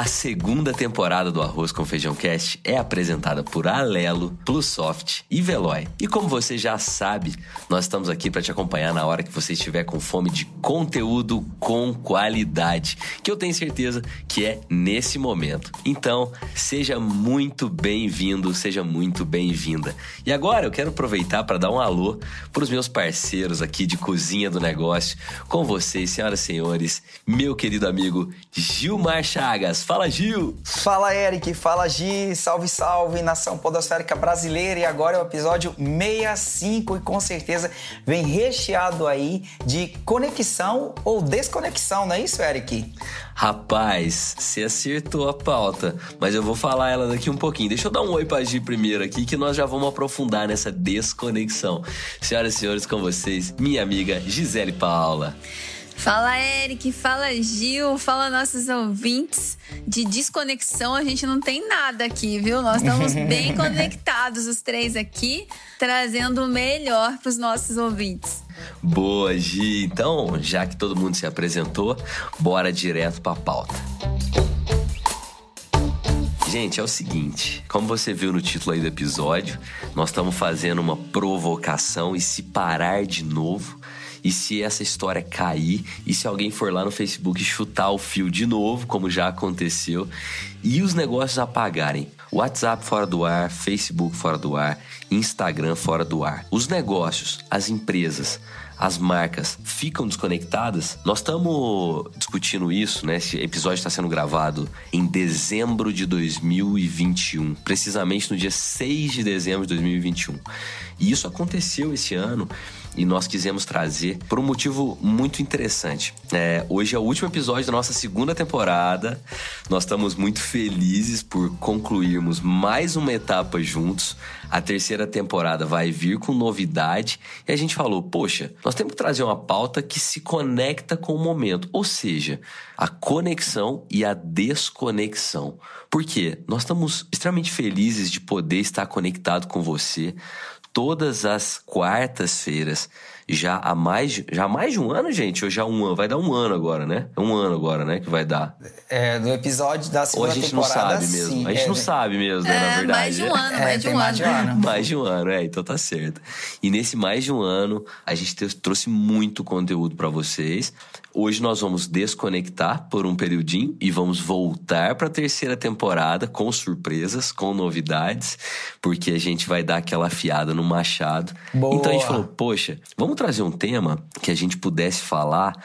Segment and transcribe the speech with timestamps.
[0.00, 5.86] A segunda temporada do Arroz com Feijão Cast é apresentada por Alelo, Plusoft e Veloy.
[6.00, 7.34] E como você já sabe,
[7.68, 11.44] nós estamos aqui para te acompanhar na hora que você estiver com fome de conteúdo
[11.58, 15.70] com qualidade, que eu tenho certeza que é nesse momento.
[15.84, 19.94] Então, seja muito bem-vindo, seja muito bem-vinda.
[20.24, 22.18] E agora eu quero aproveitar para dar um alô
[22.50, 27.54] para os meus parceiros aqui de cozinha do negócio, com vocês, senhoras e senhores, meu
[27.54, 29.89] querido amigo Gilmar Chagas.
[29.90, 30.56] Fala, Gil!
[30.62, 31.52] Fala, Eric.
[31.52, 32.36] Fala, Gi.
[32.36, 34.78] Salve, salve, nação podosférica brasileira.
[34.78, 37.72] E agora é o episódio 65 e com certeza
[38.06, 42.94] vem recheado aí de conexão ou desconexão, não é isso, Eric?
[43.34, 47.70] Rapaz, você acertou a pauta, mas eu vou falar ela daqui um pouquinho.
[47.70, 50.70] Deixa eu dar um oi pra Gi primeiro aqui, que nós já vamos aprofundar nessa
[50.70, 51.82] desconexão.
[52.20, 55.34] Senhoras e senhores, com vocês, minha amiga Gisele Paula.
[56.00, 59.58] Fala Eric, fala Gil, fala nossos ouvintes.
[59.86, 62.62] De desconexão a gente não tem nada aqui, viu?
[62.62, 65.46] Nós estamos bem conectados os três aqui,
[65.78, 68.42] trazendo o melhor para os nossos ouvintes.
[68.82, 69.84] Boa, Gi.
[69.84, 71.94] Então, já que todo mundo se apresentou,
[72.38, 73.74] bora direto para a pauta.
[76.50, 79.56] Gente, é o seguinte, como você viu no título aí do episódio,
[79.94, 83.79] nós estamos fazendo uma provocação e se parar de novo,
[84.22, 88.30] e se essa história cair, e se alguém for lá no Facebook chutar o fio
[88.30, 90.08] de novo, como já aconteceu,
[90.62, 92.08] e os negócios apagarem.
[92.32, 94.78] WhatsApp fora do ar, Facebook fora do ar,
[95.10, 96.46] Instagram fora do ar.
[96.50, 98.38] Os negócios, as empresas,
[98.80, 100.98] as marcas ficam desconectadas?
[101.04, 103.16] Nós estamos discutindo isso, né?
[103.16, 109.66] Esse episódio está sendo gravado em dezembro de 2021, precisamente no dia 6 de dezembro
[109.66, 110.38] de 2021.
[110.98, 112.48] E isso aconteceu esse ano
[113.00, 116.12] e nós quisemos trazer por um motivo muito interessante.
[116.30, 119.18] É, hoje é o último episódio da nossa segunda temporada.
[119.70, 124.18] Nós estamos muito felizes por concluirmos mais uma etapa juntos.
[124.50, 127.18] A terceira temporada vai vir com novidade
[127.48, 131.14] e a gente falou: poxa, nós temos que trazer uma pauta que se conecta com
[131.14, 132.38] o momento, ou seja,
[132.76, 135.58] a conexão e a desconexão.
[135.88, 136.38] Por quê?
[136.46, 140.14] Nós estamos extremamente felizes de poder estar conectado com você
[140.72, 142.88] todas as quartas-feiras
[143.32, 145.44] já há mais, já há mais de um ano, gente?
[145.44, 145.94] Ou já um ano?
[145.94, 147.06] Vai dar um ano agora, né?
[147.16, 148.00] É um ano agora, né?
[148.00, 148.56] Que vai dar.
[148.88, 151.28] É, no episódio da segunda Ou a gente não sabe mesmo.
[151.32, 152.98] Sim, a gente é, não sabe mesmo, né, na É, verdade.
[152.98, 154.56] mais de um ano, É, mais de um mais de um ano.
[154.60, 156.20] Mais de um ano, é, então tá certo.
[156.60, 160.72] E nesse mais de um ano, a gente te- trouxe muito conteúdo para vocês.
[161.12, 166.50] Hoje nós vamos desconectar por um periodinho e vamos voltar para a terceira temporada com
[166.52, 168.38] surpresas, com novidades,
[168.80, 171.32] porque a gente vai dar aquela afiada no machado.
[171.52, 171.74] Boa.
[171.74, 175.56] Então a gente falou, poxa, vamos trazer um tema que a gente pudesse falar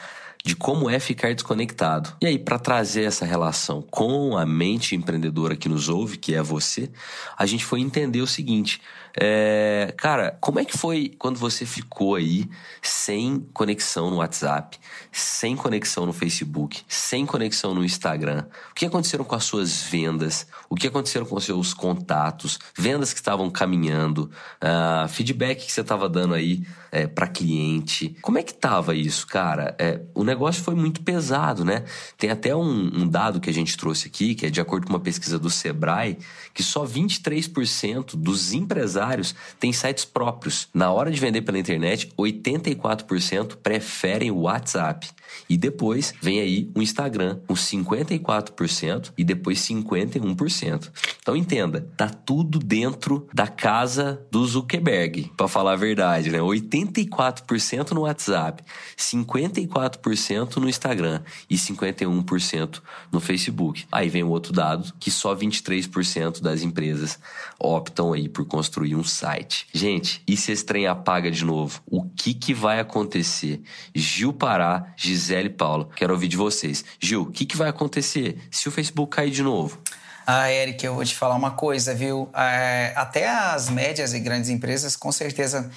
[0.46, 2.16] de como é ficar desconectado.
[2.22, 6.42] E aí, para trazer essa relação com a mente empreendedora que nos ouve, que é
[6.42, 6.88] você,
[7.36, 8.80] a gente foi entender o seguinte:
[9.18, 12.48] é, cara, como é que foi quando você ficou aí
[12.80, 14.78] sem conexão no WhatsApp,
[15.10, 18.44] sem conexão no Facebook, sem conexão no Instagram?
[18.70, 20.46] O que aconteceram com as suas vendas?
[20.70, 22.58] O que aconteceram com os seus contatos?
[22.76, 24.30] Vendas que estavam caminhando?
[24.60, 28.16] ah, feedback que você estava dando aí é, para cliente?
[28.22, 29.74] Como é que tava isso, cara?
[29.78, 31.84] É, o negócio foi muito pesado, né?
[32.16, 34.92] Tem até um, um dado que a gente trouxe aqui, que é de acordo com
[34.92, 36.18] uma pesquisa do Sebrae,
[36.54, 40.68] que só 23% dos empresários têm sites próprios.
[40.72, 45.08] Na hora de vender pela internet, 84% preferem o WhatsApp.
[45.48, 50.90] E depois vem aí o Instagram com 54% e depois 51%.
[51.20, 56.38] Então entenda, tá tudo dentro da casa do Zuckerberg, para falar a verdade, né?
[56.38, 58.62] 84% no WhatsApp,
[58.96, 60.25] 54%
[60.60, 62.80] no Instagram e 51%
[63.12, 63.86] no Facebook.
[63.90, 67.18] Aí vem o outro dado que só 23% das empresas
[67.58, 69.66] optam aí por construir um site.
[69.72, 71.80] Gente, e se esse trem apaga de novo?
[71.86, 73.60] O que que vai acontecer?
[73.94, 76.84] Gil Pará, Gisele Paula, quero ouvir de vocês.
[77.00, 79.78] Gil, o que que vai acontecer se o Facebook cair de novo?
[80.28, 82.28] Ah, Eric, eu vou te falar uma coisa, viu?
[82.34, 85.70] É, até as médias e grandes empresas, com certeza,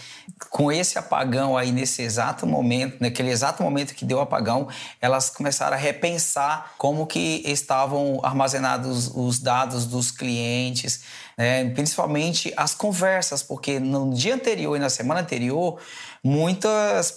[0.50, 4.68] com esse apagão aí nesse exato momento, naquele exato momento que deu o apagão,
[5.00, 11.02] elas começaram a repensar como que estavam armazenados os dados dos clientes,
[11.40, 11.70] né?
[11.70, 15.80] principalmente as conversas, porque no dia anterior e na semana anterior
[16.22, 17.16] muitas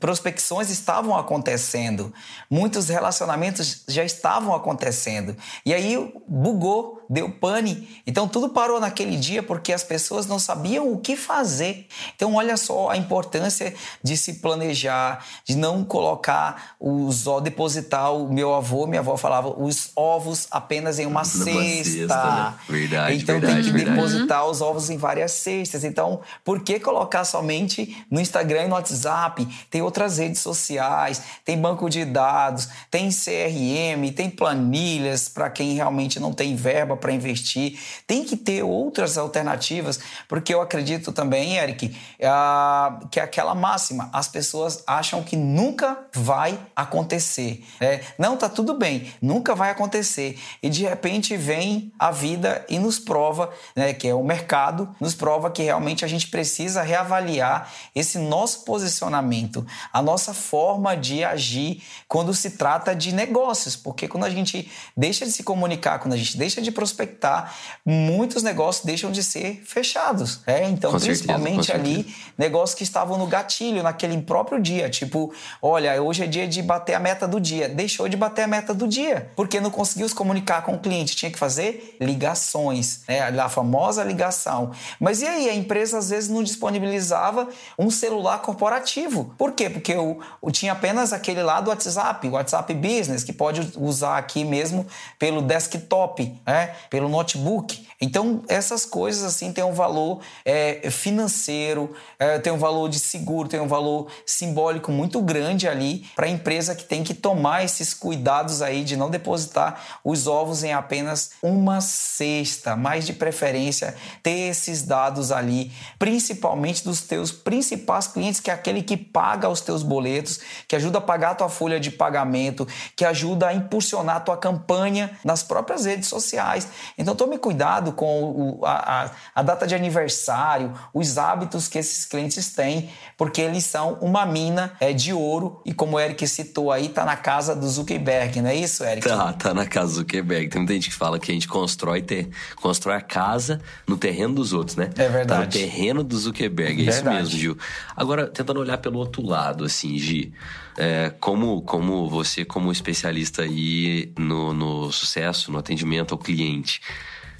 [0.00, 2.10] prospecções estavam acontecendo,
[2.50, 5.36] muitos relacionamentos já estavam acontecendo.
[5.66, 8.00] E aí bugou, deu pane.
[8.06, 11.88] Então tudo parou naquele dia porque as pessoas não sabiam o que fazer.
[12.14, 18.32] Então olha só a importância de se planejar, de não colocar os ovos, depositar o
[18.32, 21.84] meu avô, minha avó falava os ovos apenas em uma cesta.
[21.84, 22.54] cesta né?
[22.68, 23.96] Verdade, então verdade, tem que verdade.
[23.96, 25.82] depositar os ovos em várias cestas.
[25.82, 31.58] Então, por que colocar somente no Instagram e no WhatsApp, tem outras redes sociais, tem
[31.58, 37.80] banco de dados, tem CRM, tem planilhas para quem realmente não tem verba para investir.
[38.06, 39.98] Tem que ter outras alternativas,
[40.28, 45.98] porque eu acredito também, Eric, uh, que é aquela máxima: as pessoas acham que nunca
[46.14, 47.64] vai acontecer.
[47.80, 48.02] Né?
[48.18, 50.38] Não, tá tudo bem, nunca vai acontecer.
[50.62, 55.14] E de repente vem a vida e nos prova, né, que é o mercado, nos
[55.14, 61.82] prova que realmente a gente precisa reavaliar esse nosso posicionamento, a nossa forma de agir
[62.06, 66.16] quando se trata de negócios, porque quando a gente deixa de se comunicar, quando a
[66.16, 67.54] gente deixa de prospectar,
[67.84, 70.40] muitos negócios deixam de ser fechados.
[70.46, 70.68] É?
[70.68, 75.32] Então, com principalmente certeza, ali, negócios que estavam no gatilho naquele próprio dia, tipo,
[75.62, 78.74] olha, hoje é dia de bater a meta do dia, deixou de bater a meta
[78.74, 83.20] do dia, porque não conseguiu se comunicar com o cliente, tinha que fazer ligações, né?
[83.20, 84.72] a famosa ligação.
[84.98, 87.48] Mas e aí, a empresa às vezes não disponibilizava
[87.78, 89.34] um celular corporativo.
[89.38, 89.70] Por quê?
[89.70, 94.18] Porque eu, eu tinha apenas aquele lá do WhatsApp, o WhatsApp Business, que pode usar
[94.18, 94.86] aqui mesmo
[95.18, 96.69] pelo desktop, né?
[96.88, 97.86] Pelo notebook.
[98.00, 103.48] Então, essas coisas assim têm um valor é, financeiro, é, tem um valor de seguro,
[103.48, 107.92] tem um valor simbólico muito grande ali para a empresa que tem que tomar esses
[107.92, 114.48] cuidados aí de não depositar os ovos em apenas uma cesta, mais de preferência ter
[114.48, 119.82] esses dados ali, principalmente dos teus principais clientes, que é aquele que paga os teus
[119.82, 124.20] boletos, que ajuda a pagar a tua folha de pagamento, que ajuda a impulsionar a
[124.20, 126.59] tua campanha nas próprias redes sociais.
[126.96, 132.52] Então tome cuidado com o, a, a, data de aniversário, os hábitos que esses clientes
[132.52, 136.88] têm, porque eles são uma mina é, de ouro e como o Eric citou aí,
[136.88, 139.06] tá na casa do Zuckerberg, não é isso, Eric?
[139.06, 140.48] Tá, tá na casa do Zuckerberg.
[140.48, 144.34] Tem muita gente que fala que a gente constrói, ter, constrói a casa no terreno
[144.34, 144.90] dos outros, né?
[144.96, 145.26] É verdade.
[145.26, 146.96] Tá no terreno do Zuckerberg, é Verdade.
[146.96, 147.58] isso mesmo, Gil.
[147.96, 150.32] Agora, tentando olhar pelo outro lado, assim, Gi,
[150.76, 156.80] é, como, como você, como especialista aí no, no sucesso, no atendimento ao cliente,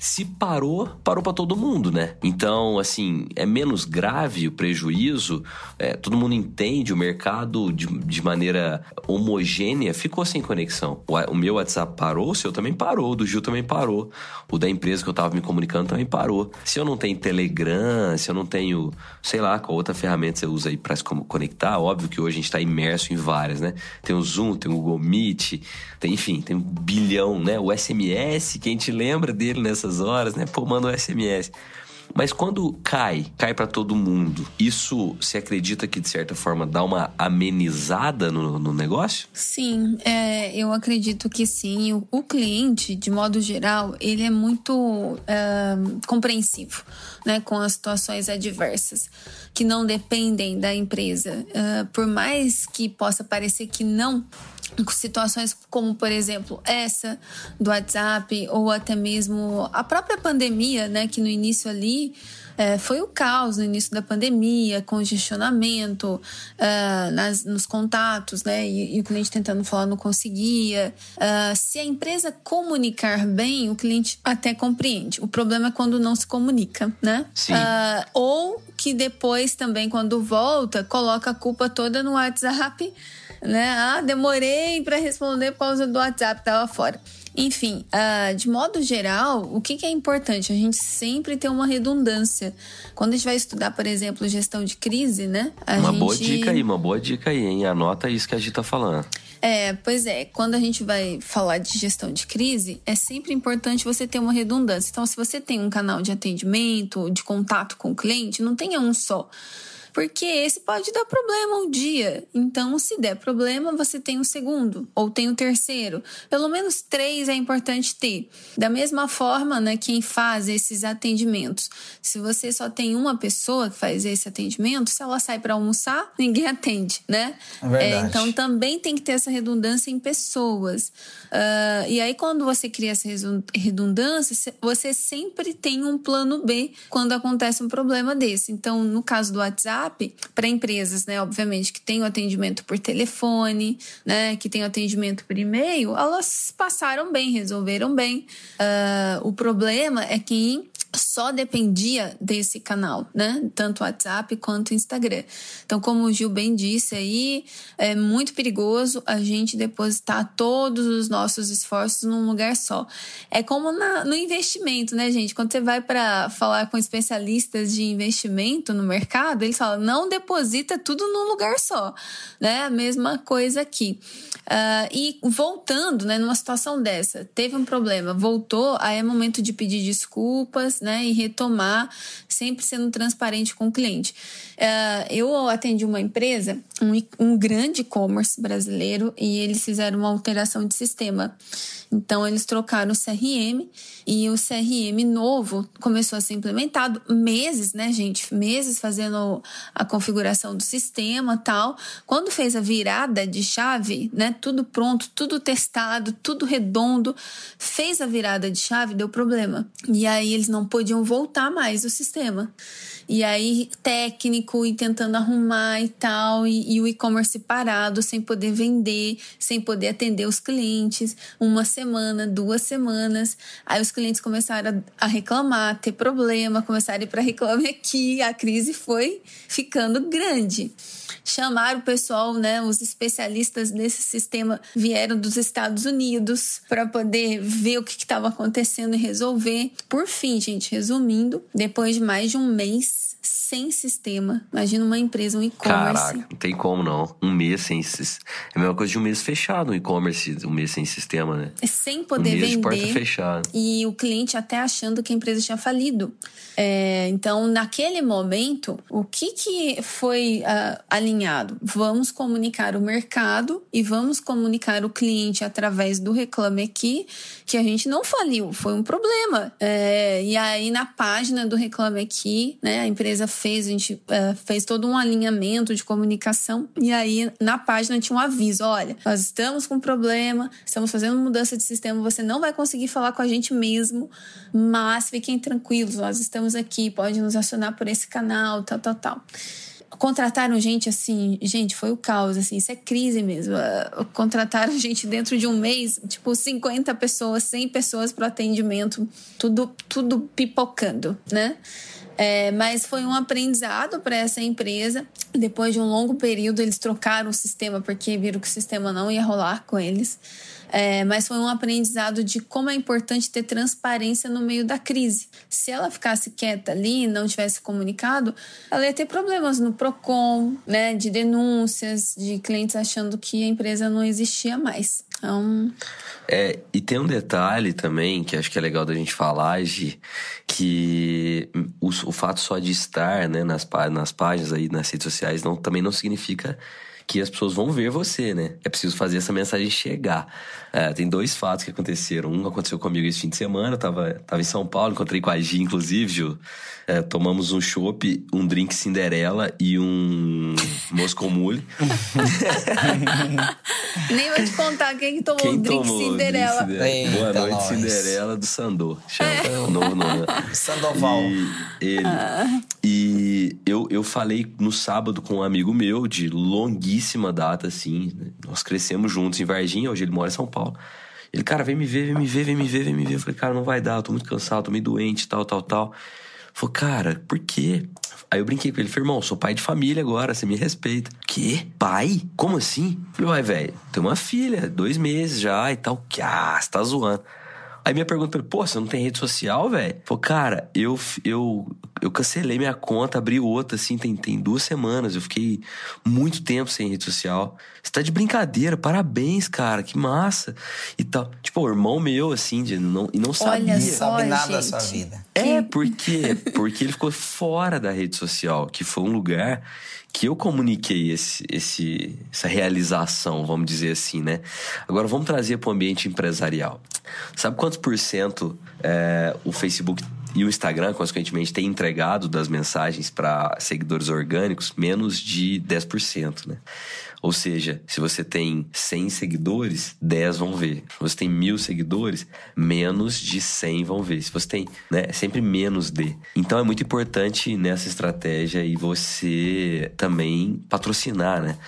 [0.00, 2.14] se parou, parou para todo mundo, né?
[2.22, 5.44] Então, assim, é menos grave o prejuízo,
[5.78, 11.02] é, todo mundo entende, o mercado de, de maneira homogênea ficou sem conexão.
[11.06, 14.10] O, o, meu WhatsApp parou, o seu também parou, o do Gil também parou,
[14.50, 16.50] o da empresa que eu tava me comunicando também parou.
[16.64, 18.90] Se eu não tenho Telegram, se eu não tenho,
[19.22, 22.40] sei lá, qual outra ferramenta você usa aí para se conectar, óbvio que hoje a
[22.40, 23.74] gente tá imerso em várias, né?
[24.02, 25.60] Tem o Zoom, tem o Google Meet,
[25.98, 27.60] tem, enfim, tem um bilhão, né?
[27.60, 29.60] O SMS, quem te lembra dele
[29.98, 30.46] horas, né?
[30.46, 31.50] Pô, manda o SMS.
[32.14, 36.82] Mas quando cai, cai para todo mundo, isso se acredita que de certa forma dá
[36.82, 39.28] uma amenizada no, no negócio?
[39.32, 41.92] Sim, é, eu acredito que sim.
[41.92, 45.76] O, o, cliente, de modo geral, ele é muito é,
[46.06, 46.84] compreensivo
[47.24, 49.08] né, com as situações adversas
[49.54, 51.44] que não dependem da empresa.
[51.54, 54.24] É, por mais que possa parecer que não,
[54.90, 57.18] situações como, por exemplo, essa
[57.58, 62.14] do WhatsApp ou até mesmo a própria pandemia, né, que no início ali
[62.60, 66.20] é, foi o caos no início da pandemia, congestionamento
[66.58, 68.68] uh, nas, nos contatos, né?
[68.68, 70.94] E, e, o cliente tentando falar não conseguia.
[71.16, 75.22] Uh, se a empresa comunicar bem, o cliente até compreende.
[75.22, 77.24] O problema é quando não se comunica, né?
[77.34, 77.54] Sim.
[77.54, 82.92] Uh, ou que depois também, quando volta, coloca a culpa toda no WhatsApp,
[83.42, 83.70] né?
[83.70, 87.00] Ah, demorei para responder por causa do WhatsApp, tava fora.
[87.36, 90.52] Enfim, uh, de modo geral, o que, que, é importante?
[90.52, 92.54] A gente sempre ter uma redundância.
[92.94, 95.52] Quando a gente vai estudar, por exemplo, gestão de crise, né?
[95.66, 95.98] uma gente...
[95.98, 97.66] boa dica aí, uma boa dica aí, hein?
[97.66, 99.06] Anota isso que a gente tá falando.
[99.42, 103.84] É, pois é, quando a gente vai falar de gestão de crise, é sempre importante
[103.84, 104.90] você ter uma redundância.
[104.90, 108.78] Então, se você tem um canal de atendimento, de contato com o cliente, não tenha
[108.78, 109.30] um só.
[109.92, 112.26] Porque esse pode dar problema um dia.
[112.34, 116.02] Então, se der problema, você tem um segundo ou tem um terceiro.
[116.28, 118.28] Pelo menos três é importante ter.
[118.56, 121.70] Da mesma forma, né, quem faz esses atendimentos.
[122.00, 126.12] Se você só tem uma pessoa que faz esse atendimento, se ela sai para almoçar,
[126.18, 127.34] ninguém atende, né?
[127.62, 130.92] É É, então também tem que ter essa redundância em pessoas.
[131.30, 133.08] Ah, e aí, quando você cria essa
[133.54, 138.52] redundância, você sempre tem um plano B quando acontece um problema desse.
[138.52, 139.89] Então, no caso do WhatsApp,
[140.34, 145.24] para empresas, né, obviamente, que tem o atendimento por telefone, né, que tem o atendimento
[145.24, 148.26] por e-mail, elas passaram bem, resolveram bem.
[148.58, 153.48] Ah, o problema é que só dependia desse canal, né?
[153.54, 155.22] Tanto WhatsApp quanto Instagram.
[155.64, 157.44] Então, como o Gil bem disse aí,
[157.78, 162.86] é muito perigoso a gente depositar todos os nossos esforços num lugar só.
[163.30, 165.34] É como na- no investimento, né, gente?
[165.34, 170.78] Quando você vai para falar com especialistas de investimento no mercado, eles falam: não deposita
[170.78, 171.94] tudo num lugar só,
[172.40, 172.64] né?
[172.64, 174.00] A mesma coisa aqui.
[174.52, 179.52] Ah, e voltando, né, numa situação dessa, teve um problema, voltou, aí é momento de
[179.52, 181.88] pedir desculpas, né, e retomar,
[182.28, 184.14] sempre sendo transparente com o cliente.
[184.58, 190.66] Ah, eu atendi uma empresa, um, um grande e-commerce brasileiro, e eles fizeram uma alteração
[190.66, 191.36] de sistema.
[191.92, 193.68] Então, eles trocaram o CRM
[194.06, 198.32] e o CRM novo começou a ser implementado meses, né, gente?
[198.32, 199.42] Meses fazendo
[199.74, 201.76] a configuração do sistema tal.
[202.06, 207.14] Quando fez a virada de chave, né, tudo pronto, tudo testado, tudo redondo,
[207.58, 209.68] fez a virada de chave, deu problema.
[209.88, 212.52] E aí eles não podiam voltar mais o sistema.
[213.12, 218.52] E aí, técnico e tentando arrumar e tal, e, e o e-commerce parado, sem poder
[218.52, 223.36] vender, sem poder atender os clientes, uma semana, duas semanas.
[223.66, 228.22] Aí os clientes começaram a, a reclamar, ter problema, começaram a ir para reclame aqui,
[228.22, 230.70] a crise foi ficando grande.
[231.24, 232.62] Chamaram o pessoal, né?
[232.62, 238.94] Os especialistas desse sistema vieram dos Estados Unidos para poder ver o que estava acontecendo
[238.94, 239.72] e resolver.
[239.88, 242.99] Por fim, gente, resumindo, depois de mais de um mês
[243.50, 245.92] sem sistema, imagina uma empresa, um e-commerce.
[245.92, 247.16] Caraca, não tem como não.
[247.20, 247.82] Um mês sem.
[247.82, 248.20] sis-
[248.54, 251.50] É a mesma coisa de um mês fechado no e-commerce, um mês sem sistema, né?
[251.64, 252.92] Sem Um poder mês de porta vender.
[252.92, 253.42] fechada.
[253.52, 256.14] E o cliente até achando que a empresa tinha falido.
[256.56, 261.56] É, então, naquele momento, o que, que foi ah, alinhado?
[261.60, 267.04] Vamos comunicar o mercado e vamos comunicar o cliente através do Reclame Aqui
[267.46, 269.52] que a gente não faliu, foi um problema.
[269.58, 274.34] É, e aí, na página do Reclame Aqui, né, a empresa fez, a gente eh,
[274.44, 276.68] fez todo um alinhamento de comunicação.
[276.78, 281.18] E aí, na página tinha um aviso: olha, nós estamos com um problema, estamos fazendo
[281.18, 284.10] mudança de sistema, você não vai conseguir falar com a gente mesmo,
[284.52, 289.24] mas fiquem tranquilos, nós estamos aqui, pode nos acionar por esse canal, tal, tal, tal.
[289.98, 293.56] Contrataram gente assim, gente, foi o caos, assim, isso é crise mesmo.
[293.56, 299.74] Ah, Contrataram gente dentro de um mês, tipo 50 pessoas, 100 pessoas para atendimento, tudo,
[299.88, 301.56] tudo pipocando, né?
[302.22, 305.06] É, mas foi um aprendizado para essa empresa.
[305.32, 309.10] Depois de um longo período, eles trocaram o sistema porque viram que o sistema não
[309.10, 310.18] ia rolar com eles.
[310.72, 315.28] É, mas foi um aprendizado de como é importante ter transparência no meio da crise.
[315.48, 318.34] Se ela ficasse quieta ali não tivesse comunicado,
[318.70, 323.90] ela ia ter problemas no PROCON, né, de denúncias, de clientes achando que a empresa
[323.90, 325.04] não existia mais.
[325.18, 325.70] Então,
[326.26, 330.00] É, e tem um detalhe também que acho que é legal da gente falar, Gi,
[330.46, 331.48] que
[331.80, 335.56] o, o fato só de estar né, nas, nas páginas aí, nas redes sociais, não,
[335.56, 336.58] também não significa
[337.10, 338.52] que as pessoas vão ver você, né?
[338.64, 340.32] É preciso fazer essa mensagem chegar.
[340.72, 342.30] É, tem dois fatos que aconteceram.
[342.30, 345.28] Um aconteceu comigo esse fim de semana, eu tava, tava em São Paulo, encontrei com
[345.28, 346.38] a Gi, inclusive, Gil.
[346.86, 350.56] É, tomamos um chopp, um drink Cinderela e um
[350.90, 351.62] Moscow Mule.
[354.10, 356.62] nem vou te contar quem que tomou Quem o drink tomou o Cinderela.
[356.62, 356.88] drink Cinderela?
[356.88, 357.62] Eita, Boa noite, nós.
[357.92, 358.98] Cinderela do Sandor.
[359.06, 359.30] Chama
[359.66, 360.26] o novo nome.
[360.52, 361.22] Sandoval.
[361.22, 361.48] E,
[361.80, 362.08] ele,
[362.82, 366.28] e eu, eu falei no sábado com um amigo meu de
[367.00, 368.12] longuíssima data, assim.
[368.14, 368.26] né?
[368.46, 370.76] Nós crescemos juntos em Varginha, hoje ele mora em São Paulo.
[371.32, 373.14] Ele, cara, vem me ver, vem me ver, vem me ver, vem me ver.
[373.14, 375.62] Eu falei, cara, não vai dar, eu tô muito cansado, tô meio doente, tal, tal,
[375.62, 375.92] tal.
[376.52, 377.88] Falei, cara, por quê?
[378.30, 381.10] Aí eu brinquei com ele, falei, irmão, sou pai de família agora, você me respeita.
[381.26, 381.66] Quê?
[381.78, 382.22] Pai?
[382.36, 383.00] Como assim?
[383.12, 386.04] Falei, uai, velho, tem uma filha, dois meses já e tal.
[386.08, 387.22] Que, ah, você tá zoando.
[387.84, 389.96] Aí minha pergunta pra ele, pô, você não tem rede social, velho?
[390.04, 391.66] Falei, cara, eu, eu
[392.00, 395.14] eu cancelei minha conta, abri outra, assim, tem, tem duas semanas.
[395.14, 395.60] Eu fiquei
[396.04, 397.56] muito tempo sem rede social.
[397.82, 400.54] Você tá de brincadeira, parabéns, cara, que massa.
[400.98, 401.30] E tal.
[401.42, 403.74] Tipo, o irmão meu, assim, de não, e não sabia.
[403.74, 405.24] Não sabe nada da sua vida.
[405.34, 409.62] É, porque, porque ele ficou fora da rede social, que foi um lugar
[410.12, 414.40] que eu comuniquei esse, esse, essa realização, vamos dizer assim, né?
[414.88, 416.80] Agora vamos trazer para o ambiente empresarial.
[417.36, 420.02] Sabe quantos por cento é, o Facebook
[420.34, 424.72] e o Instagram, consequentemente, tem entregado das mensagens para seguidores orgânicos?
[424.76, 426.58] Menos de 10%, né?
[427.22, 430.84] Ou seja, se você tem 100 seguidores, 10 vão ver.
[430.88, 434.22] Se você tem mil seguidores, menos de 100 vão ver.
[434.22, 436.16] Se você tem, né, é sempre menos de.
[436.34, 441.58] Então é muito importante nessa estratégia e você também patrocinar, né?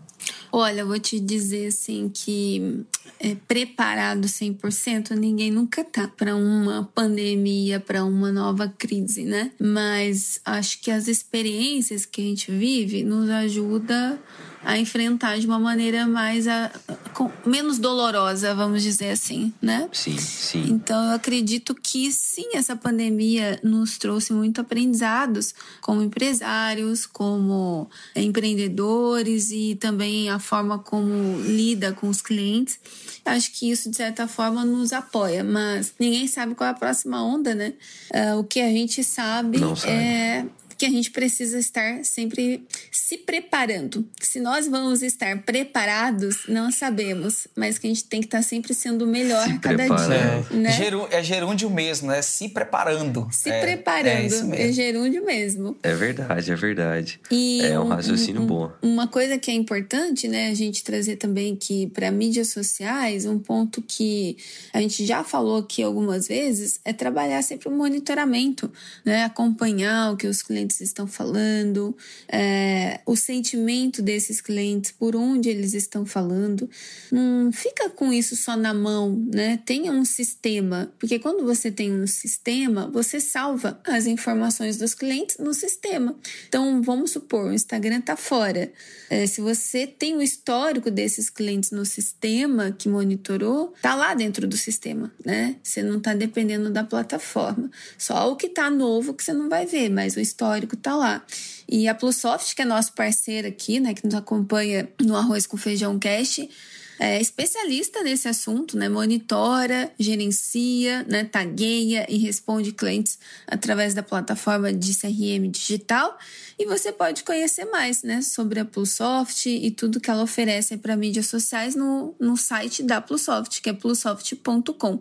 [0.51, 2.85] Olha, eu vou te dizer assim que
[3.19, 9.51] é, preparado 100%, ninguém nunca tá para uma pandemia, para uma nova crise, né?
[9.59, 14.19] Mas acho que as experiências que a gente vive nos ajuda
[14.65, 16.71] a enfrentar de uma maneira mais a,
[17.13, 19.87] com- menos dolorosa, vamos dizer assim, né?
[19.93, 20.65] Sim, sim.
[20.69, 29.51] Então, eu acredito que sim, essa pandemia nos trouxe muito aprendizados como empresários, como empreendedores
[29.51, 32.79] e também a forma como lida com os clientes.
[33.23, 37.23] Acho que isso, de certa forma, nos apoia, mas ninguém sabe qual é a próxima
[37.23, 37.73] onda, né?
[38.13, 39.93] Ah, o que a gente sabe, Não sabe.
[39.93, 40.45] é
[40.77, 44.05] que a gente precisa estar sempre se preparando.
[44.21, 48.73] Se nós vamos estar preparados, não sabemos, mas que a gente tem que estar sempre
[48.73, 50.07] sendo melhor Se cada preparando.
[50.07, 50.15] dia.
[50.51, 50.71] É, Né?
[50.71, 52.21] geru- é gerúndio mesmo, né?
[52.21, 53.27] Se preparando.
[53.31, 54.73] Se É, é preparando, é, mesmo.
[54.73, 55.77] gerúndio mesmo.
[55.83, 57.19] É verdade, é verdade.
[57.29, 58.71] E é um raciocínio bom.
[58.81, 63.37] Uma coisa que é importante, né, a gente trazer também que para mídias sociais, um
[63.37, 64.37] ponto que
[64.73, 68.71] a gente já falou aqui algumas vezes é trabalhar sempre o monitoramento,
[69.03, 71.95] né, acompanhar o que os clientes estão falando,
[72.27, 76.69] é, o sentimento desses clientes, por onde eles estão falando.
[77.11, 79.59] Não fica com isso só na mão, né?
[79.65, 85.37] Tenha um sistema, porque quando você tem um sistema, você salva as informações dos clientes
[85.37, 86.15] no sistema.
[86.47, 88.71] Então, vamos supor, o Instagram está fora.
[89.09, 94.47] É, se você tem o histórico desses clientes no sistema que monitorou, tá lá dentro
[94.47, 95.55] do sistema, né?
[95.61, 97.69] Você não está dependendo da plataforma.
[97.97, 101.23] Só o que está novo que você não vai ver, mas o histórico tá lá.
[101.67, 105.57] E a Plusoft, que é nosso parceiro aqui, né, que nos acompanha no Arroz com
[105.57, 106.49] Feijão Cast,
[106.99, 108.87] é especialista nesse assunto, né?
[108.87, 111.23] Monitora, gerencia, né?
[111.25, 116.17] tagueia e responde clientes através da plataforma de CRM digital.
[116.57, 118.21] E você pode conhecer mais, né?
[118.21, 123.01] Sobre a Plusoft e tudo que ela oferece para mídias sociais no, no site da
[123.01, 124.99] Plusoft, que é plusoft.com.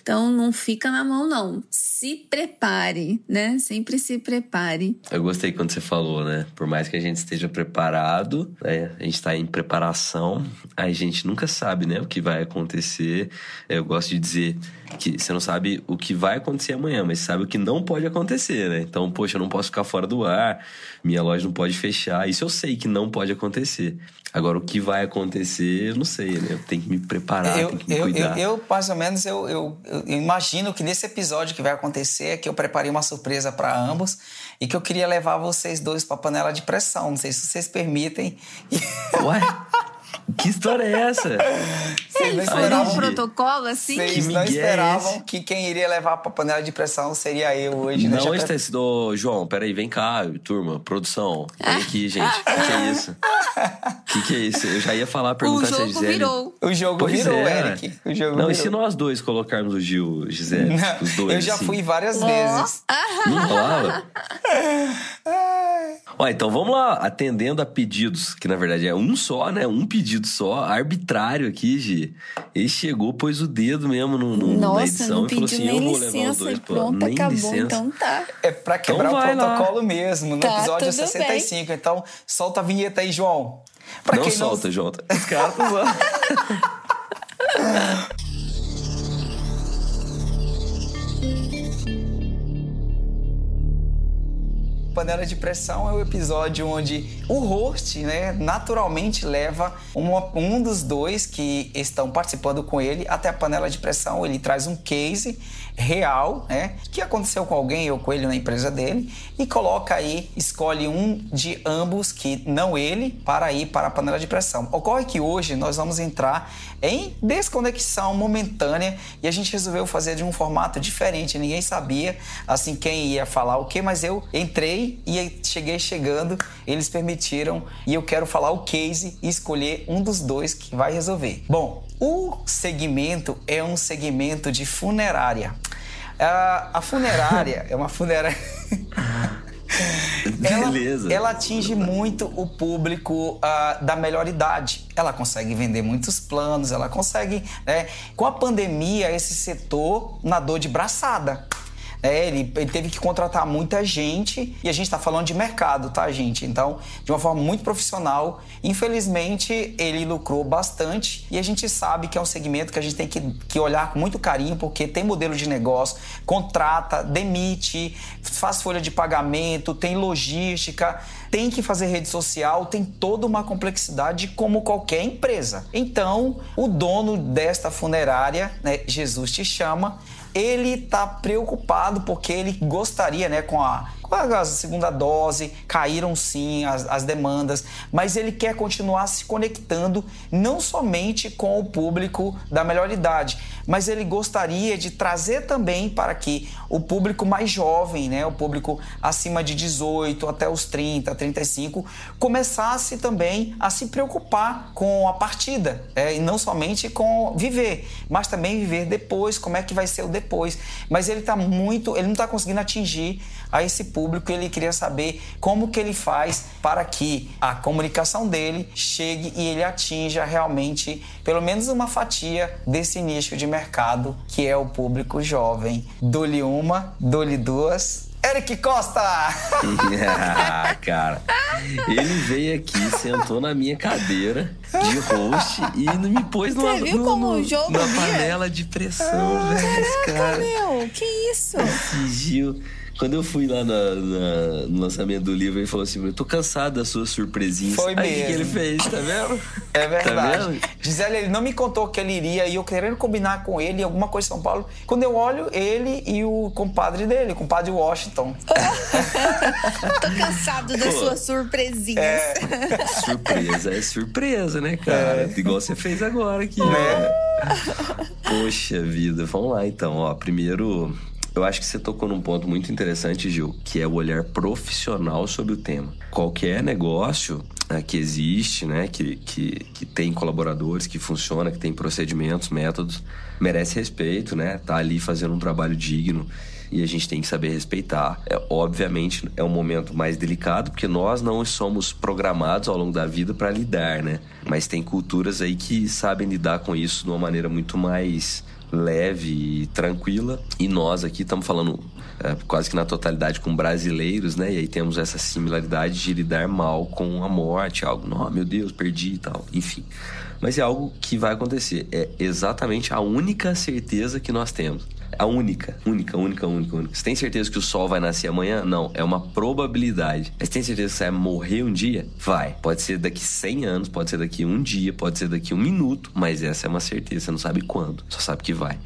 [0.00, 1.62] Então não fica na mão, não.
[1.70, 3.58] Se prepare, né?
[3.58, 4.98] Sempre se prepare.
[5.10, 6.46] Eu gostei quando você falou, né?
[6.54, 8.90] Por mais que a gente esteja preparado, né?
[8.98, 12.00] a gente está em preparação, a gente nunca sabe, né?
[12.00, 13.28] O que vai acontecer.
[13.68, 14.56] Eu gosto de dizer
[14.98, 18.06] que você não sabe o que vai acontecer amanhã, mas sabe o que não pode
[18.06, 18.80] acontecer, né?
[18.80, 20.64] Então, poxa, eu não posso ficar fora do ar,
[21.02, 22.28] minha loja não pode fechar.
[22.28, 23.98] Isso eu sei que não pode acontecer.
[24.32, 26.48] Agora, o que vai acontecer, eu não sei, né?
[26.50, 28.38] Eu tenho que me preparar, Eu, tenho que me eu, eu, cuidar.
[28.38, 32.36] eu, mais ou menos, eu, eu, eu imagino que nesse episódio que vai acontecer é
[32.36, 34.18] que eu preparei uma surpresa para ambos
[34.60, 37.10] e que eu queria levar vocês dois para panela de pressão.
[37.10, 38.36] Não sei se vocês permitem.
[39.22, 39.40] Ué?
[40.38, 41.36] Que história é essa?
[42.08, 43.96] Vocês não Foi um protocolo assim?
[43.96, 47.74] vocês Que não é esperavam que quem iria levar para panela de pressão seria eu
[47.76, 48.16] hoje, né?
[48.16, 49.46] Não, onde pre- tá esse do João?
[49.46, 51.46] Peraí, vem cá, turma, produção.
[51.62, 52.24] Vem aqui, gente.
[52.40, 53.10] O que, que é isso?
[53.10, 54.66] O que, que é isso?
[54.66, 56.12] Eu já ia falar, perguntar se a jogo Gisele...
[56.14, 56.54] virou.
[56.62, 57.58] O jogo Pois virou, é.
[57.58, 57.92] Eric.
[58.04, 58.62] O jogo Não, e virou.
[58.62, 60.74] se nós dois colocarmos o Gil, Gisele?
[61.02, 61.66] Os dois, eu já assim?
[61.66, 62.82] fui várias vezes.
[63.26, 64.04] Não rolava?
[66.16, 69.66] Ó, então vamos lá, atendendo a pedidos, que na verdade é um só, né?
[69.66, 72.14] Um pedido só, arbitrário aqui, Gi.
[72.54, 75.68] Ele chegou, pôs o dedo mesmo no, no, na Nossa, edição não e falou assim:
[75.68, 76.74] eu vou levar os dois pro.
[76.74, 77.32] pronto, Nem acabou.
[77.34, 77.56] licença.
[77.64, 78.24] Então tá.
[78.42, 79.56] É pra quebrar Então o vai lá.
[79.56, 81.72] protocolo mesmo, no Tá, episódio tudo 65.
[81.72, 83.62] Então, solta a vinheta aí, João.
[84.02, 84.90] Pra não quem solta, João.
[85.10, 85.70] Os caras estão
[95.04, 100.82] Panela de Pressão é o episódio onde o host, né, naturalmente leva uma- um dos
[100.82, 104.24] dois que estão participando com ele até a panela de pressão.
[104.24, 105.38] Ele traz um case
[105.76, 110.30] real, né, que aconteceu com alguém ou com ele na empresa dele e coloca aí,
[110.34, 114.68] escolhe um de ambos que não ele para ir para a panela de pressão.
[114.72, 120.24] Ocorre que hoje nós vamos entrar em desconexão momentânea e a gente resolveu fazer de
[120.24, 121.38] um formato diferente.
[121.38, 126.38] Ninguém sabia assim quem ia falar o que, mas eu entrei e aí cheguei chegando,
[126.66, 130.92] eles permitiram e eu quero falar o case e escolher um dos dois que vai
[130.92, 131.44] resolver.
[131.48, 135.54] Bom, o segmento é um segmento de funerária.
[136.18, 138.36] A funerária é uma funerária.
[140.42, 141.12] Ela- Beleza.
[141.12, 144.86] Ela, atinge muito o público ah, da melhor idade.
[144.94, 147.42] Ela consegue vender muitos planos, ela consegue.
[147.66, 147.88] Né?
[148.16, 151.46] Com a pandemia, esse setor nadou de braçada.
[152.04, 155.88] É, ele, ele teve que contratar muita gente e a gente está falando de mercado,
[155.88, 156.44] tá, gente?
[156.44, 158.42] Então, de uma forma muito profissional.
[158.62, 162.94] Infelizmente, ele lucrou bastante e a gente sabe que é um segmento que a gente
[162.94, 168.60] tem que, que olhar com muito carinho, porque tem modelo de negócio, contrata, demite, faz
[168.60, 174.60] folha de pagamento, tem logística, tem que fazer rede social, tem toda uma complexidade como
[174.60, 175.64] qualquer empresa.
[175.72, 179.98] Então, o dono desta funerária, né, Jesus te chama,
[180.34, 186.64] ele tá preocupado porque ele gostaria, né, com a, com a segunda dose, caíram sim
[186.64, 192.64] as, as demandas, mas ele quer continuar se conectando não somente com o público da
[192.64, 198.26] melhor idade, mas ele gostaria de trazer também para que o público mais jovem, né,
[198.26, 201.86] o público acima de 18 até os 30, 35,
[202.18, 208.26] começasse também a se preocupar com a partida, é, e não somente com viver, mas
[208.26, 210.58] também viver depois, como é que vai ser o depois.
[210.90, 213.22] Mas ele está muito, ele não está conseguindo atingir
[213.54, 218.68] a esse público ele queria saber como que ele faz para que a comunicação dele
[218.74, 224.56] chegue e ele atinja realmente pelo menos uma fatia desse nicho de mercado que é
[224.56, 225.86] o público jovem.
[226.02, 229.02] Dou-lhe uma, dou-lhe duas, Eric Costa!
[230.08, 231.20] ah, cara,
[231.86, 237.04] ele veio aqui, sentou na minha cadeira de host e me pôs numa, viu no,
[237.04, 239.86] como o jogo numa panela de pressão, Ah, velho.
[240.06, 241.58] Caraca, cara meu, que isso?
[241.58, 242.62] fingiu.
[242.98, 246.24] Quando eu fui lá na- na- no lançamento do livro, ele falou assim: Eu tô
[246.24, 247.74] cansado das suas surpresinhas.
[247.74, 249.40] Foi Aí o que ele fez, tá vendo?
[249.74, 250.44] É Tá verdade.
[250.52, 250.60] vendo?
[250.80, 254.06] Gisele, ele não me contou que ele iria e eu querendo combinar com ele alguma
[254.08, 254.68] coisa em São Paulo.
[254.86, 258.34] Quando eu olho ele e o compadre dele, o compadre Washington.
[260.00, 261.00] Tô cansado das Pô.
[261.00, 261.98] suas surpresinhas.
[262.04, 262.34] É.
[263.04, 265.30] Surpresa é surpresa, né, cara?
[265.36, 267.10] Igual você fez agora aqui, né?
[268.22, 269.96] Poxa vida, vamos lá então.
[269.96, 270.96] Ó, primeiro,
[271.34, 275.26] eu acho que você tocou num ponto muito interessante, Gil, que é o olhar profissional
[275.26, 275.92] sobre o tema.
[276.10, 281.72] Qualquer negócio ah, que existe, né, que, que, que tem colaboradores, que funciona, que tem
[281.72, 283.02] procedimentos, métodos,
[283.40, 284.58] merece respeito, né?
[284.58, 286.26] Tá ali fazendo um trabalho digno
[286.70, 288.20] e a gente tem que saber respeitar.
[288.26, 293.06] É, obviamente é um momento mais delicado porque nós não somos programados ao longo da
[293.06, 294.20] vida para lidar, né?
[294.46, 298.44] Mas tem culturas aí que sabem lidar com isso de uma maneira muito mais
[298.74, 300.42] leve e tranquila.
[300.58, 301.80] E nós aqui estamos falando
[302.20, 304.52] é, quase que na totalidade com brasileiros, né?
[304.52, 309.14] E aí temos essa similaridade de lidar mal com a morte, algo, meu Deus, perdi
[309.14, 309.84] e tal, enfim.
[310.40, 311.86] Mas é algo que vai acontecer.
[311.90, 314.86] É exatamente a única certeza que nós temos.
[315.18, 316.94] A única, única, única, única, única.
[316.94, 318.64] Você tem certeza que o sol vai nascer amanhã?
[318.64, 320.32] Não, é uma probabilidade.
[320.38, 322.06] Mas tem certeza que você vai morrer um dia?
[322.18, 322.56] Vai.
[322.62, 326.10] Pode ser daqui 100 anos, pode ser daqui um dia, pode ser daqui um minuto,
[326.14, 328.78] mas essa é uma certeza, você não sabe quando, só sabe que vai.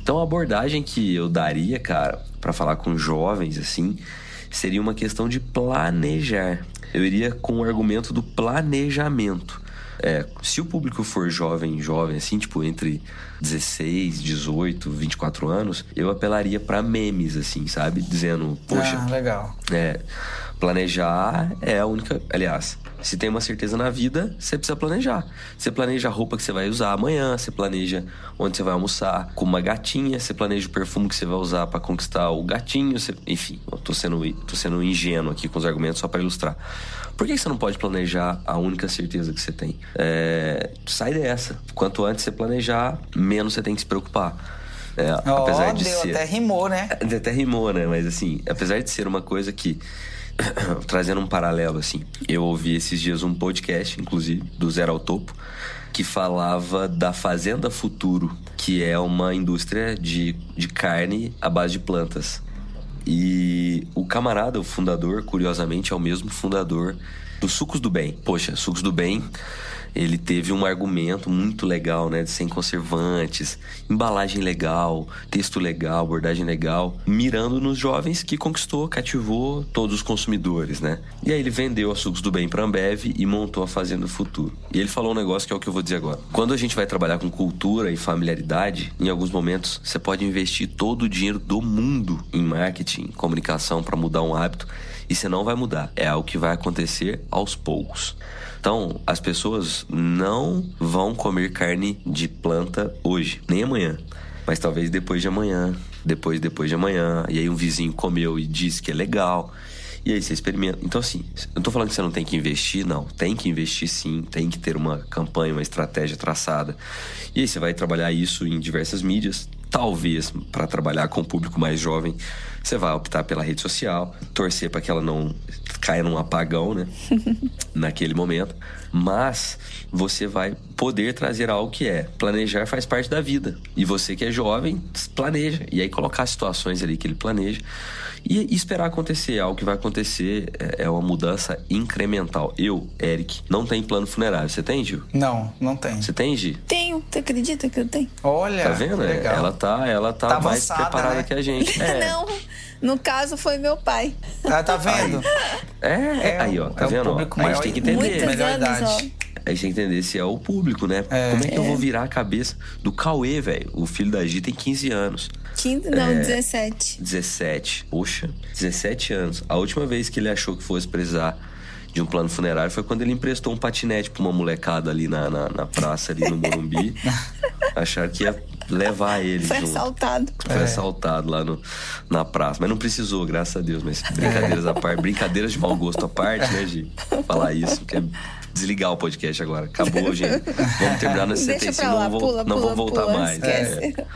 [0.00, 3.98] Então a abordagem que eu daria, cara, para falar com jovens assim,
[4.50, 6.64] seria uma questão de planejar.
[6.94, 9.60] Eu iria com o argumento do planejamento.
[10.02, 13.02] É, se o público for jovem, jovem, assim, tipo, entre
[13.40, 18.00] 16, 18, 24 anos, eu apelaria pra memes, assim, sabe?
[18.02, 19.56] Dizendo, poxa, Ah, legal.
[19.70, 20.00] é,
[20.58, 22.20] planejar é a única.
[22.32, 25.26] Aliás, se tem uma certeza na vida, você precisa planejar.
[25.56, 28.04] Você planeja a roupa que você vai usar amanhã, você planeja
[28.38, 31.66] onde você vai almoçar com uma gatinha, você planeja o perfume que você vai usar
[31.66, 35.66] pra conquistar o gatinho, você- enfim, eu tô sendo, tô sendo ingênuo aqui com os
[35.66, 36.56] argumentos só pra ilustrar.
[37.16, 39.78] Por que você não pode planejar a única certeza que você tem?
[39.94, 41.58] É, sai dessa.
[41.74, 44.36] Quanto antes você planejar, menos você tem que se preocupar.
[44.98, 46.10] É, Ó, apesar de deu ser...
[46.10, 46.88] até rimou, né?
[46.90, 47.86] Até rimou, né?
[47.86, 49.78] Mas assim, apesar de ser uma coisa que.
[50.86, 52.02] trazendo um paralelo, assim.
[52.28, 55.34] Eu ouvi esses dias um podcast, inclusive, do Zero ao Topo,
[55.92, 61.78] que falava da Fazenda Futuro, que é uma indústria de, de carne à base de
[61.78, 62.42] plantas.
[63.06, 66.96] E o camarada, o fundador, curiosamente, é o mesmo fundador
[67.40, 68.12] do Sucos do Bem.
[68.24, 69.22] Poxa, Sucos do Bem,
[69.96, 72.22] ele teve um argumento muito legal, né?
[72.22, 79.64] De sem conservantes, embalagem legal, texto legal, abordagem legal, mirando nos jovens que conquistou, cativou
[79.72, 81.00] todos os consumidores, né?
[81.24, 84.52] E aí ele vendeu a Sucos do Bem pra Ambev e montou a Fazenda Futuro.
[84.72, 86.20] E ele falou um negócio que é o que eu vou dizer agora.
[86.30, 90.68] Quando a gente vai trabalhar com cultura e familiaridade, em alguns momentos você pode investir
[90.68, 94.66] todo o dinheiro do mundo em marketing, comunicação para mudar um hábito
[95.08, 95.90] e você não vai mudar.
[95.96, 98.16] É algo que vai acontecer aos poucos.
[98.66, 103.96] Então, as pessoas não vão comer carne de planta hoje, nem amanhã.
[104.44, 105.72] Mas talvez depois de amanhã,
[106.04, 107.24] depois, depois de amanhã.
[107.28, 109.54] E aí um vizinho comeu e disse que é legal.
[110.04, 110.80] E aí você experimenta.
[110.82, 113.04] Então, assim, eu não tô falando que você não tem que investir, não.
[113.04, 116.76] Tem que investir sim, tem que ter uma campanha, uma estratégia traçada.
[117.36, 119.48] E aí você vai trabalhar isso em diversas mídias.
[119.70, 122.16] Talvez, para trabalhar com o público mais jovem,
[122.62, 125.34] você vai optar pela rede social, torcer para que ela não
[125.80, 126.88] caia num apagão, né?
[127.74, 128.54] Naquele momento.
[128.92, 129.58] Mas
[129.90, 133.56] você vai poder trazer algo que é planejar faz parte da vida.
[133.76, 134.82] E você que é jovem,
[135.14, 135.64] planeja.
[135.70, 137.60] E aí colocar situações ali que ele planeja.
[138.28, 139.38] E esperar acontecer.
[139.38, 142.52] Algo que vai acontecer é é uma mudança incremental.
[142.58, 144.48] Eu, Eric, não tenho plano funerário.
[144.48, 145.02] Você tem, Gil?
[145.12, 146.00] Não, não tem.
[146.00, 146.56] Você tem, Gi?
[146.66, 148.08] Tenho, tu acredita que eu tenho?
[148.22, 149.02] Olha, Tá vendo?
[149.02, 149.36] É, legal.
[149.36, 151.22] Ela tá, ela tá, Tá mais avançada, preparada né?
[151.22, 151.80] que a gente.
[151.86, 152.08] É.
[152.08, 152.26] Não,
[152.82, 154.14] no caso foi meu pai.
[154.44, 155.22] Ah, tá vendo?
[155.80, 157.10] É, é, É aí, ó, tá é vendo?
[157.10, 157.40] ó?
[157.40, 157.96] a gente tem que entender.
[157.96, 158.84] Muitos Melhor anos, idade.
[158.84, 158.86] ó.
[159.46, 161.04] A gente tem que entender se é o público, né?
[161.10, 161.30] É.
[161.30, 163.70] Como é que eu vou virar a cabeça do Cauê, velho?
[163.74, 165.30] O filho da Gi tem 15 anos.
[165.56, 167.02] 15, não, 17.
[167.02, 167.86] 17.
[167.90, 169.44] Poxa, 17 anos.
[169.48, 171.36] A última vez que ele achou que fosse precisar
[171.92, 175.30] de um plano funerário foi quando ele emprestou um patinete pra uma molecada ali na,
[175.30, 176.94] na, na praça, ali no Morumbi.
[177.74, 179.70] Acharam que ia levar ele Foi junto.
[179.70, 180.32] assaltado.
[180.46, 181.60] Foi assaltado lá no,
[182.10, 182.58] na praça.
[182.60, 183.82] Mas não precisou, graças a Deus.
[183.82, 186.92] Mas brincadeiras à parte, brincadeiras de mau gosto à parte, né, Gi?
[187.26, 188.02] Falar isso, porque é
[188.52, 189.66] desligar o podcast agora.
[189.66, 190.42] Acabou, gente.
[190.80, 193.18] Vamos terminar no Deixa 75, pra lá, não, vou, pula, não pula, vamos voltar pula,
[193.18, 193.34] mais.
[193.38, 193.94] esquece.
[193.98, 194.06] É.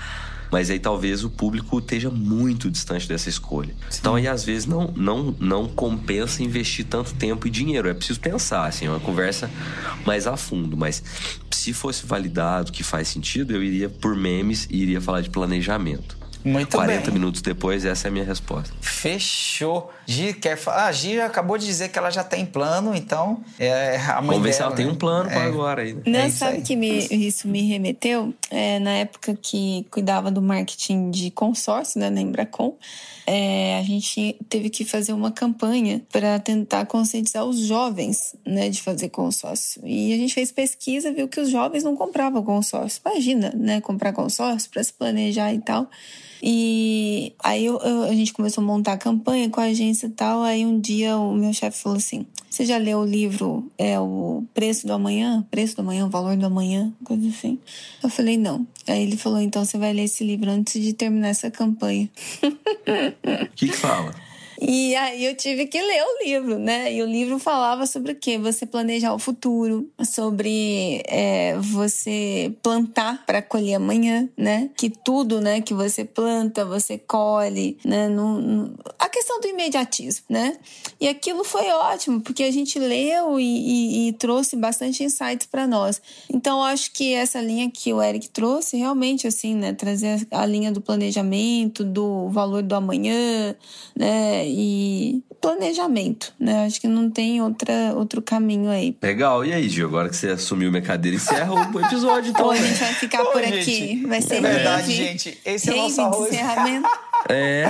[0.50, 3.74] Mas aí talvez o público esteja muito distante dessa escolha.
[3.98, 7.88] Então aí às vezes não, não, não compensa investir tanto tempo e dinheiro.
[7.88, 9.50] É preciso pensar, assim, é uma conversa
[10.04, 10.76] mais a fundo.
[10.76, 11.02] Mas
[11.50, 16.18] se fosse validado que faz sentido, eu iria por memes e iria falar de planejamento.
[16.44, 17.14] Muito 40 bem.
[17.14, 18.74] minutos depois, essa é a minha resposta.
[18.80, 19.92] Fechou.
[20.10, 20.84] Gi quer falar.
[20.84, 24.30] Ah, a Gi acabou de dizer que ela já tem plano, então é a mãe
[24.36, 24.92] Vamos ver se ela tem né?
[24.92, 25.46] um plano para É.
[25.46, 25.94] agora aí.
[25.94, 26.02] né?
[26.06, 26.62] Não, É sabe aí.
[26.62, 28.34] que me, isso me remeteu?
[28.50, 32.76] É, na época que cuidava do marketing de consórcio, né, na Embracon,
[33.26, 38.82] é, a gente teve que fazer uma campanha para tentar conscientizar os jovens né, de
[38.82, 39.80] fazer consórcio.
[39.84, 43.00] E a gente fez pesquisa, viu que os jovens não compravam consórcio.
[43.06, 45.88] Imagina, né, comprar consórcio para se planejar e tal.
[46.42, 50.10] E aí eu- eu- a gente começou a montar a campanha com a agência e
[50.10, 50.42] tal.
[50.42, 54.42] Aí um dia o meu chefe falou assim: Você já leu o livro é o
[54.54, 55.46] Preço do Amanhã?
[55.50, 56.92] Preço do Amanhã, o Valor do Amanhã?
[57.04, 57.58] Coisa assim.
[58.02, 58.66] Eu falei: Não.
[58.86, 62.08] Aí ele falou: Então você vai ler esse livro antes de terminar essa campanha.
[62.42, 64.14] O que que fala?
[64.62, 66.92] E aí eu tive que ler o livro, né?
[66.92, 68.36] E o livro falava sobre o quê?
[68.36, 74.68] Você planejar o futuro, sobre é, você plantar para colher amanhã, né?
[74.76, 78.08] Que tudo, né, que você planta, você colhe, né?
[78.08, 80.58] Não- não- A questão do imediatismo, né?
[81.00, 85.66] E aquilo foi ótimo, porque a gente leu e, e- e trouxe bastante insights para
[85.66, 86.02] nós.
[86.32, 89.72] Então, acho que essa linha que o Eric trouxe, realmente, assim, né?
[89.72, 93.56] Trazer a linha do planejamento, do valor do amanhã,
[93.96, 94.49] né?
[94.50, 96.66] E planejamento, né?
[96.66, 98.96] Acho que não tem outra, outro caminho aí.
[99.02, 99.86] Legal, e aí, Gil?
[99.86, 102.46] Agora que você assumiu minha cadeira, encerra o episódio, então.
[102.46, 102.68] Ou a né?
[102.68, 104.06] gente vai ficar Ô, por gente, aqui.
[104.06, 105.38] Vai ser é verdade, rave, gente.
[105.44, 106.32] Esse é o nosso de arroz.
[106.32, 106.88] encerramento.
[107.28, 107.64] É.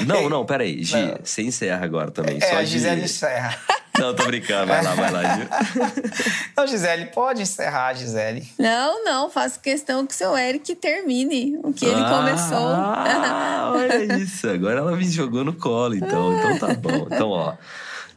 [0.00, 0.04] é.
[0.04, 0.82] Não, não, peraí.
[0.82, 1.18] Gi, Não.
[1.22, 2.38] você encerra agora também.
[2.38, 3.56] É, só a Gisele encerra.
[3.98, 4.66] Não, tô brincando.
[4.66, 5.46] Vai lá, vai lá, Gil.
[6.56, 8.46] Não, Gisele, pode encerrar, Gisele.
[8.58, 12.58] Não, não, faço questão que o seu Eric termine o que ele começou.
[12.58, 14.48] Ah, olha isso.
[14.48, 16.36] Agora ela me jogou no colo, então.
[16.36, 17.08] Então tá bom.
[17.10, 17.54] Então, ó.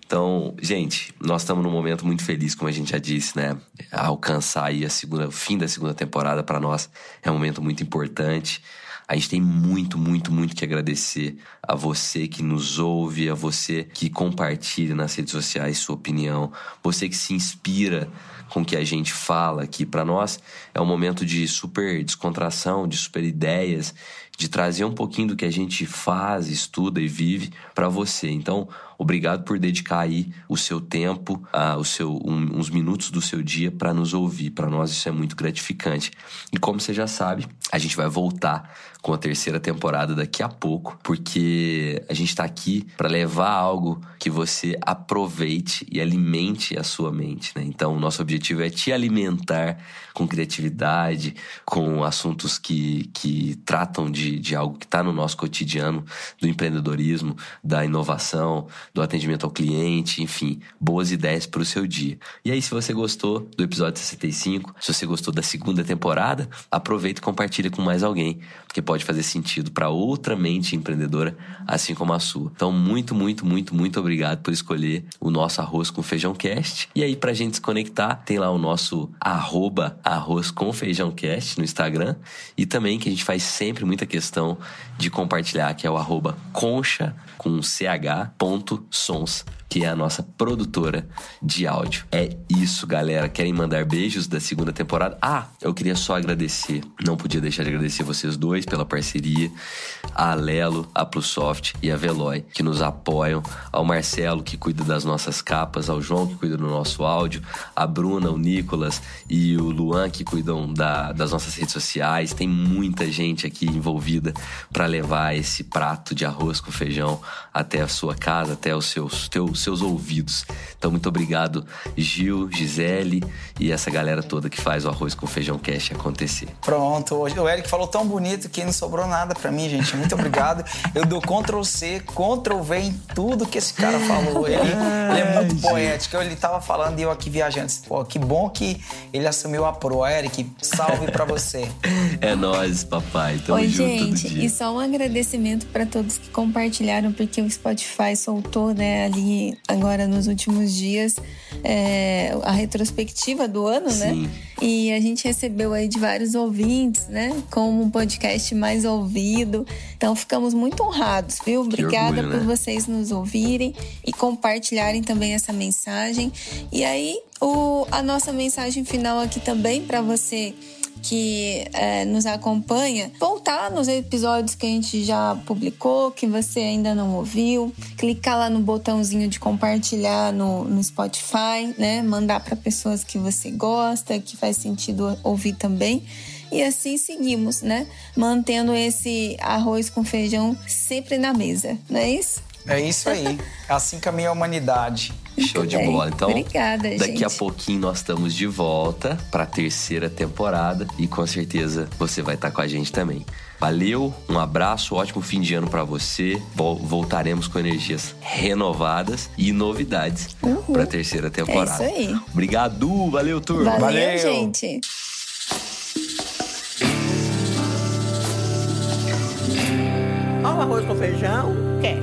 [0.05, 3.55] Então, gente, nós estamos num momento muito feliz, como a gente já disse, né?
[3.91, 6.89] Alcançar aí a segunda, o fim da segunda temporada para nós
[7.21, 8.61] é um momento muito importante.
[9.09, 13.83] A gente tem muito, muito, muito que agradecer a você que nos ouve, a você
[13.83, 16.51] que compartilha nas redes sociais sua opinião,
[16.83, 18.07] você que se inspira
[18.49, 19.83] com o que a gente fala aqui.
[19.83, 20.39] Para nós
[20.75, 23.95] é um momento de super descontração, de super ideias,
[24.39, 28.29] de trazer um pouquinho do que a gente faz, estuda e vive para você.
[28.29, 33.21] Então, obrigado por dedicar aí o seu tempo, ah, o seu, um- uns minutos do
[33.21, 34.51] seu dia para nos ouvir.
[34.51, 36.11] Para nós isso é muito gratificante.
[36.53, 40.49] E como você já sabe, a gente vai voltar com a terceira temporada daqui a
[40.49, 46.83] pouco, porque a gente está aqui para levar algo que você aproveite e alimente a
[46.83, 47.53] sua mente.
[47.55, 47.63] Né?
[47.65, 49.77] Então, o nosso objetivo é te alimentar
[50.13, 51.33] com criatividade,
[51.65, 56.05] com assuntos que, que tratam de, de algo que está no nosso cotidiano,
[56.39, 62.19] do empreendedorismo, da inovação, do atendimento ao cliente, enfim, boas ideias para o seu dia.
[62.43, 67.21] E aí, se você gostou do episódio 65, se você gostou da segunda temporada, aproveita
[67.21, 72.13] e compartilha com mais alguém, porque pode fazer sentido para outra mente empreendedora, assim como
[72.13, 72.51] a sua.
[72.55, 76.89] Então, muito, muito, muito, muito obrigado por escolher o nosso Arroz com Feijão Cast.
[76.93, 81.57] E aí, pra gente se conectar, tem lá o nosso arroba arroz com feijão cast
[81.57, 82.15] no Instagram
[82.57, 84.18] e também que a gente faz sempre muita questão
[84.97, 87.83] de compartilhar, que é o arroba concha com ch
[88.37, 91.07] ponto sons que é a nossa produtora
[91.41, 92.03] de áudio.
[92.11, 93.29] É isso, galera.
[93.29, 95.17] Querem mandar beijos da segunda temporada?
[95.21, 99.51] Ah, eu queria só agradecer, não podia deixar de agradecer vocês dois pela parceria,
[100.15, 105.03] a Lelo, a Plusoft e a Veloy, que nos apoiam, ao Marcelo, que cuida das
[105.03, 107.41] nossas capas, ao João, que cuida do nosso áudio,
[107.75, 112.33] a Bruna, o Nicolas e o Luan, que cuidam da- das nossas redes sociais.
[112.33, 114.33] Tem muita gente aqui envolvida
[114.73, 117.21] para levar esse prato de arroz com feijão
[117.53, 120.45] até a sua casa, até os seus, teus, seus ouvidos.
[120.77, 121.65] Então, muito obrigado,
[121.97, 123.23] Gil, Gisele
[123.59, 126.47] e essa galera toda que faz o arroz com feijão cash acontecer.
[126.61, 129.95] Pronto, hoje o Eric falou tão bonito que não sobrou nada pra mim, gente.
[129.95, 130.63] Muito obrigado.
[130.95, 134.47] Eu dou Ctrl C, Ctrl V em tudo que esse cara falou.
[134.47, 136.17] Ele, ele é muito poético.
[136.17, 137.71] Ele tava falando e eu aqui viajando.
[137.87, 139.99] Pô, que bom que ele assumiu a pro.
[140.05, 141.67] Eric, salve pra você.
[142.21, 143.39] É nóis, papai.
[143.45, 144.29] Tamo Oi, junto todo gente.
[144.29, 144.45] dia.
[144.45, 150.07] E só um agradecimento para todos que compartilharam, porque o Spotify soltou, né, ali agora
[150.07, 151.15] nos últimos dias
[151.63, 154.13] é, a retrospectiva do ano, né?
[154.13, 154.29] Sim.
[154.61, 157.41] E a gente recebeu aí de vários ouvintes, né?
[157.49, 159.65] Como um podcast mais ouvido.
[159.95, 161.61] Então ficamos muito honrados, viu?
[161.61, 162.55] Obrigada orgulho, por né?
[162.55, 163.73] vocês nos ouvirem
[164.05, 166.31] e compartilharem também essa mensagem.
[166.71, 170.53] E aí, o, a nossa mensagem final aqui também para você
[171.01, 176.93] que é, nos acompanha, voltar nos episódios que a gente já publicou, que você ainda
[176.93, 182.01] não ouviu, clicar lá no botãozinho de compartilhar no, no Spotify, né?
[182.01, 186.03] Mandar para pessoas que você gosta, que faz sentido ouvir também.
[186.51, 187.87] E assim seguimos, né?
[188.15, 192.48] Mantendo esse arroz com feijão sempre na mesa, não é isso?
[192.69, 193.39] É isso aí.
[193.67, 195.11] Assim caminha a humanidade.
[195.37, 196.09] Show de bola.
[196.09, 197.25] Então, Obrigada, daqui gente.
[197.25, 202.35] a pouquinho nós estamos de volta para a terceira temporada e com certeza você vai
[202.35, 203.25] estar com a gente também.
[203.59, 206.41] Valeu, um abraço, ótimo fim de ano para você.
[206.53, 210.61] Vol- Voltaremos com energias renovadas e novidades Uhul.
[210.73, 211.83] para a terceira temporada.
[211.83, 212.19] É isso aí.
[212.31, 213.71] Obrigado, valeu, turma.
[213.79, 214.17] Valeu, Valeu.
[214.19, 214.81] gente.
[220.43, 221.99] Ó o arroz com feijão, quer?